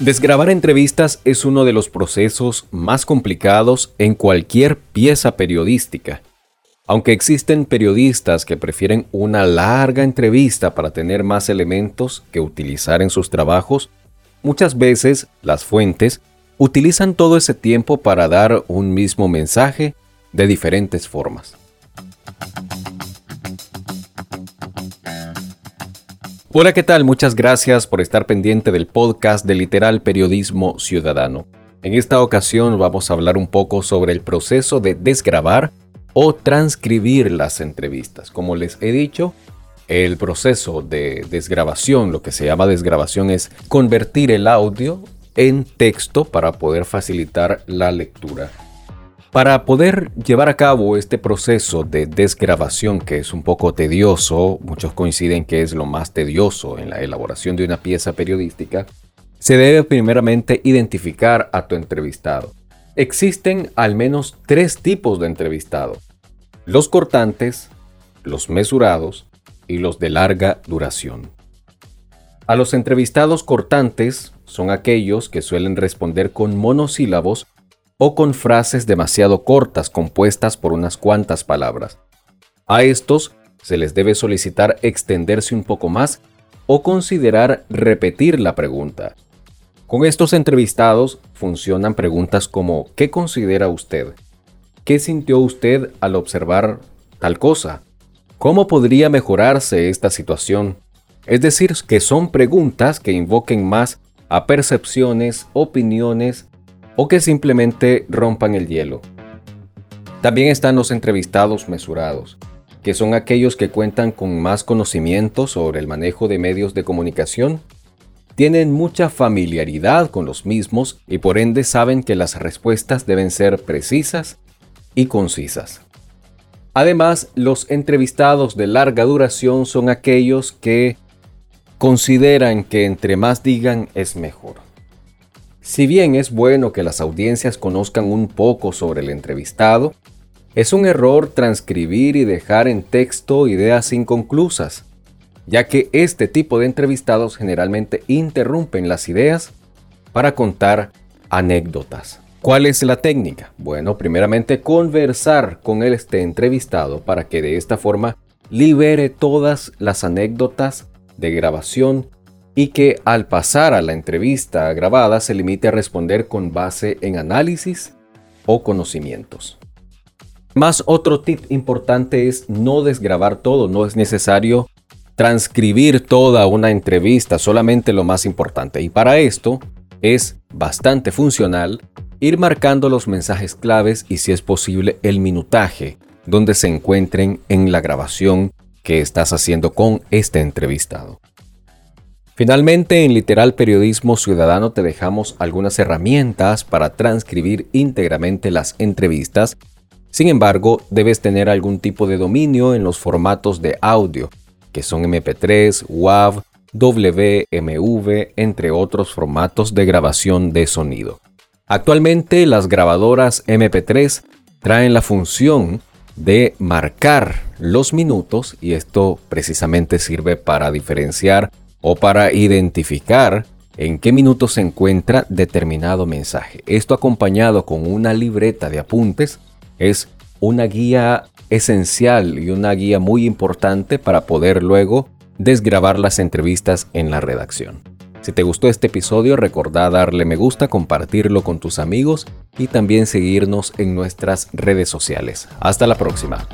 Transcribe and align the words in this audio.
Desgrabar 0.00 0.48
entrevistas 0.48 1.20
es 1.26 1.44
uno 1.44 1.66
de 1.66 1.74
los 1.74 1.90
procesos 1.90 2.66
más 2.70 3.04
complicados 3.04 3.92
en 3.98 4.14
cualquier 4.14 4.78
pieza 4.78 5.36
periodística. 5.36 6.22
Aunque 6.86 7.12
existen 7.12 7.66
periodistas 7.66 8.46
que 8.46 8.56
prefieren 8.56 9.06
una 9.12 9.44
larga 9.44 10.02
entrevista 10.02 10.74
para 10.74 10.92
tener 10.92 11.22
más 11.22 11.50
elementos 11.50 12.24
que 12.32 12.40
utilizar 12.40 13.02
en 13.02 13.10
sus 13.10 13.28
trabajos, 13.28 13.90
muchas 14.42 14.78
veces 14.78 15.26
las 15.42 15.64
fuentes 15.64 16.22
utilizan 16.56 17.12
todo 17.12 17.36
ese 17.36 17.52
tiempo 17.52 17.98
para 17.98 18.26
dar 18.26 18.64
un 18.68 18.94
mismo 18.94 19.28
mensaje 19.28 19.94
de 20.32 20.46
diferentes 20.46 21.08
formas. 21.08 21.58
Hola, 26.52 26.72
¿qué 26.72 26.82
tal? 26.82 27.04
Muchas 27.04 27.36
gracias 27.36 27.86
por 27.86 28.00
estar 28.00 28.26
pendiente 28.26 28.72
del 28.72 28.88
podcast 28.88 29.46
de 29.46 29.54
Literal 29.54 30.02
Periodismo 30.02 30.80
Ciudadano. 30.80 31.46
En 31.84 31.94
esta 31.94 32.20
ocasión 32.20 32.76
vamos 32.76 33.08
a 33.08 33.14
hablar 33.14 33.36
un 33.36 33.46
poco 33.46 33.84
sobre 33.84 34.10
el 34.10 34.20
proceso 34.20 34.80
de 34.80 34.96
desgrabar 34.96 35.70
o 36.12 36.34
transcribir 36.34 37.30
las 37.30 37.60
entrevistas. 37.60 38.32
Como 38.32 38.56
les 38.56 38.78
he 38.80 38.90
dicho, 38.90 39.32
el 39.86 40.16
proceso 40.16 40.82
de 40.82 41.24
desgrabación, 41.30 42.10
lo 42.10 42.20
que 42.20 42.32
se 42.32 42.46
llama 42.46 42.66
desgrabación, 42.66 43.30
es 43.30 43.52
convertir 43.68 44.32
el 44.32 44.48
audio 44.48 45.04
en 45.36 45.62
texto 45.62 46.24
para 46.24 46.50
poder 46.50 46.84
facilitar 46.84 47.62
la 47.68 47.92
lectura. 47.92 48.50
Para 49.32 49.64
poder 49.64 50.10
llevar 50.14 50.48
a 50.48 50.56
cabo 50.56 50.96
este 50.96 51.16
proceso 51.16 51.84
de 51.84 52.06
desgrabación, 52.06 52.98
que 52.98 53.18
es 53.18 53.32
un 53.32 53.44
poco 53.44 53.72
tedioso, 53.72 54.58
muchos 54.60 54.92
coinciden 54.92 55.44
que 55.44 55.62
es 55.62 55.72
lo 55.72 55.86
más 55.86 56.12
tedioso 56.12 56.80
en 56.80 56.90
la 56.90 57.00
elaboración 57.00 57.54
de 57.54 57.64
una 57.64 57.76
pieza 57.76 58.12
periodística, 58.12 58.86
se 59.38 59.56
debe 59.56 59.84
primeramente 59.84 60.60
identificar 60.64 61.48
a 61.52 61.68
tu 61.68 61.76
entrevistado. 61.76 62.52
Existen 62.96 63.70
al 63.76 63.94
menos 63.94 64.36
tres 64.46 64.78
tipos 64.78 65.20
de 65.20 65.28
entrevistado. 65.28 65.96
Los 66.64 66.88
cortantes, 66.88 67.70
los 68.24 68.50
mesurados 68.50 69.28
y 69.68 69.78
los 69.78 70.00
de 70.00 70.10
larga 70.10 70.60
duración. 70.66 71.30
A 72.48 72.56
los 72.56 72.74
entrevistados 72.74 73.44
cortantes 73.44 74.32
son 74.44 74.70
aquellos 74.70 75.28
que 75.28 75.40
suelen 75.40 75.76
responder 75.76 76.32
con 76.32 76.56
monosílabos 76.56 77.46
o 78.02 78.14
con 78.14 78.32
frases 78.32 78.86
demasiado 78.86 79.44
cortas 79.44 79.90
compuestas 79.90 80.56
por 80.56 80.72
unas 80.72 80.96
cuantas 80.96 81.44
palabras. 81.44 81.98
A 82.66 82.82
estos 82.82 83.32
se 83.62 83.76
les 83.76 83.92
debe 83.92 84.14
solicitar 84.14 84.78
extenderse 84.80 85.54
un 85.54 85.64
poco 85.64 85.90
más 85.90 86.22
o 86.66 86.82
considerar 86.82 87.66
repetir 87.68 88.40
la 88.40 88.54
pregunta. 88.54 89.16
Con 89.86 90.06
estos 90.06 90.32
entrevistados 90.32 91.18
funcionan 91.34 91.92
preguntas 91.92 92.48
como 92.48 92.86
¿qué 92.96 93.10
considera 93.10 93.68
usted? 93.68 94.14
¿Qué 94.84 94.98
sintió 94.98 95.38
usted 95.38 95.90
al 96.00 96.16
observar 96.16 96.80
tal 97.18 97.38
cosa? 97.38 97.82
¿Cómo 98.38 98.66
podría 98.66 99.10
mejorarse 99.10 99.90
esta 99.90 100.08
situación? 100.08 100.78
Es 101.26 101.42
decir, 101.42 101.74
que 101.86 102.00
son 102.00 102.30
preguntas 102.30 102.98
que 102.98 103.12
invoquen 103.12 103.62
más 103.62 104.00
a 104.30 104.46
percepciones, 104.46 105.48
opiniones 105.52 106.46
o 106.96 107.08
que 107.08 107.20
simplemente 107.20 108.06
rompan 108.08 108.54
el 108.54 108.66
hielo. 108.66 109.00
También 110.22 110.48
están 110.48 110.76
los 110.76 110.90
entrevistados 110.90 111.68
mesurados, 111.68 112.38
que 112.82 112.94
son 112.94 113.14
aquellos 113.14 113.56
que 113.56 113.70
cuentan 113.70 114.12
con 114.12 114.40
más 114.40 114.64
conocimiento 114.64 115.46
sobre 115.46 115.80
el 115.80 115.86
manejo 115.86 116.28
de 116.28 116.38
medios 116.38 116.74
de 116.74 116.84
comunicación, 116.84 117.60
tienen 118.34 118.72
mucha 118.72 119.10
familiaridad 119.10 120.10
con 120.10 120.24
los 120.24 120.46
mismos 120.46 121.00
y 121.06 121.18
por 121.18 121.36
ende 121.36 121.64
saben 121.64 122.02
que 122.02 122.16
las 122.16 122.36
respuestas 122.36 123.04
deben 123.04 123.30
ser 123.30 123.62
precisas 123.62 124.38
y 124.94 125.06
concisas. 125.06 125.82
Además, 126.72 127.28
los 127.34 127.70
entrevistados 127.70 128.56
de 128.56 128.66
larga 128.66 129.04
duración 129.04 129.66
son 129.66 129.90
aquellos 129.90 130.52
que 130.52 130.96
consideran 131.78 132.64
que 132.64 132.84
entre 132.84 133.16
más 133.16 133.42
digan 133.42 133.88
es 133.94 134.16
mejor. 134.16 134.69
Si 135.62 135.86
bien 135.86 136.14
es 136.14 136.30
bueno 136.30 136.72
que 136.72 136.82
las 136.82 137.00
audiencias 137.00 137.58
conozcan 137.58 138.06
un 138.06 138.28
poco 138.28 138.72
sobre 138.72 139.02
el 139.02 139.10
entrevistado, 139.10 139.94
es 140.54 140.72
un 140.72 140.86
error 140.86 141.28
transcribir 141.28 142.16
y 142.16 142.24
dejar 142.24 142.66
en 142.66 142.82
texto 142.82 143.46
ideas 143.46 143.92
inconclusas, 143.92 144.84
ya 145.46 145.68
que 145.68 145.90
este 145.92 146.28
tipo 146.28 146.58
de 146.58 146.66
entrevistados 146.66 147.36
generalmente 147.36 148.02
interrumpen 148.06 148.88
las 148.88 149.08
ideas 149.08 149.52
para 150.12 150.34
contar 150.34 150.92
anécdotas. 151.28 152.20
¿Cuál 152.40 152.64
es 152.64 152.82
la 152.82 152.96
técnica? 152.96 153.52
Bueno, 153.58 153.98
primeramente 153.98 154.62
conversar 154.62 155.60
con 155.62 155.82
este 155.82 156.22
entrevistado 156.22 157.02
para 157.02 157.28
que 157.28 157.42
de 157.42 157.58
esta 157.58 157.76
forma 157.76 158.16
libere 158.48 159.10
todas 159.10 159.72
las 159.78 160.04
anécdotas 160.04 160.88
de 161.18 161.30
grabación 161.32 162.08
y 162.60 162.68
que 162.68 163.00
al 163.06 163.26
pasar 163.26 163.72
a 163.72 163.80
la 163.80 163.94
entrevista 163.94 164.70
grabada 164.74 165.20
se 165.20 165.32
limite 165.32 165.68
a 165.68 165.70
responder 165.70 166.28
con 166.28 166.52
base 166.52 166.98
en 167.00 167.16
análisis 167.16 167.94
o 168.44 168.62
conocimientos. 168.62 169.58
Más 170.54 170.82
otro 170.84 171.22
tip 171.22 171.40
importante 171.48 172.28
es 172.28 172.50
no 172.50 172.82
desgrabar 172.82 173.36
todo, 173.36 173.66
no 173.66 173.86
es 173.86 173.96
necesario 173.96 174.68
transcribir 175.14 176.06
toda 176.06 176.46
una 176.46 176.70
entrevista, 176.70 177.38
solamente 177.38 177.94
lo 177.94 178.04
más 178.04 178.26
importante. 178.26 178.82
Y 178.82 178.90
para 178.90 179.16
esto 179.16 179.58
es 180.02 180.36
bastante 180.52 181.12
funcional 181.12 181.80
ir 182.20 182.36
marcando 182.36 182.90
los 182.90 183.08
mensajes 183.08 183.54
claves 183.54 184.04
y 184.06 184.18
si 184.18 184.32
es 184.32 184.42
posible 184.42 184.98
el 185.02 185.18
minutaje 185.18 185.96
donde 186.26 186.52
se 186.52 186.68
encuentren 186.68 187.40
en 187.48 187.72
la 187.72 187.80
grabación 187.80 188.50
que 188.82 189.00
estás 189.00 189.32
haciendo 189.32 189.72
con 189.72 190.02
este 190.10 190.40
entrevistado. 190.40 191.20
Finalmente, 192.40 193.04
en 193.04 193.12
Literal 193.12 193.52
Periodismo 193.52 194.16
Ciudadano 194.16 194.72
te 194.72 194.82
dejamos 194.82 195.36
algunas 195.38 195.78
herramientas 195.78 196.64
para 196.64 196.94
transcribir 196.96 197.66
íntegramente 197.72 198.50
las 198.50 198.76
entrevistas. 198.78 199.58
Sin 200.08 200.26
embargo, 200.26 200.80
debes 200.88 201.20
tener 201.20 201.50
algún 201.50 201.80
tipo 201.80 202.06
de 202.06 202.16
dominio 202.16 202.74
en 202.74 202.82
los 202.82 202.98
formatos 202.98 203.60
de 203.60 203.76
audio, 203.82 204.30
que 204.72 204.82
son 204.82 205.04
MP3, 205.04 205.84
WAV, 205.86 206.42
WMV, 206.72 208.32
entre 208.36 208.70
otros 208.70 209.12
formatos 209.12 209.74
de 209.74 209.84
grabación 209.84 210.54
de 210.54 210.66
sonido. 210.66 211.20
Actualmente 211.66 212.46
las 212.46 212.68
grabadoras 212.68 213.44
MP3 213.48 214.22
traen 214.60 214.94
la 214.94 215.02
función 215.02 215.82
de 216.16 216.54
marcar 216.58 217.42
los 217.58 217.92
minutos 217.92 218.56
y 218.62 218.72
esto 218.72 219.18
precisamente 219.28 219.98
sirve 219.98 220.36
para 220.36 220.70
diferenciar 220.72 221.50
o 221.80 221.96
para 221.96 222.32
identificar 222.32 223.46
en 223.76 223.98
qué 223.98 224.12
minuto 224.12 224.48
se 224.48 224.60
encuentra 224.60 225.26
determinado 225.28 226.06
mensaje. 226.06 226.62
Esto 226.66 226.94
acompañado 226.94 227.64
con 227.64 227.90
una 227.90 228.12
libreta 228.12 228.68
de 228.68 228.78
apuntes 228.78 229.38
es 229.78 230.08
una 230.40 230.64
guía 230.64 231.24
esencial 231.48 232.38
y 232.38 232.50
una 232.50 232.72
guía 232.72 232.98
muy 232.98 233.24
importante 233.24 233.98
para 233.98 234.22
poder 234.22 234.62
luego 234.62 235.08
desgrabar 235.38 235.98
las 235.98 236.18
entrevistas 236.18 236.88
en 236.92 237.10
la 237.10 237.20
redacción. 237.20 237.80
Si 238.20 238.32
te 238.32 238.42
gustó 238.42 238.68
este 238.68 238.88
episodio, 238.88 239.36
recordá 239.36 239.88
darle 239.88 240.26
me 240.26 240.36
gusta, 240.36 240.68
compartirlo 240.68 241.42
con 241.42 241.58
tus 241.58 241.78
amigos 241.78 242.26
y 242.58 242.66
también 242.66 243.06
seguirnos 243.06 243.72
en 243.78 243.94
nuestras 243.94 244.48
redes 244.52 244.90
sociales. 244.90 245.48
Hasta 245.58 245.86
la 245.86 245.94
próxima. 245.94 246.46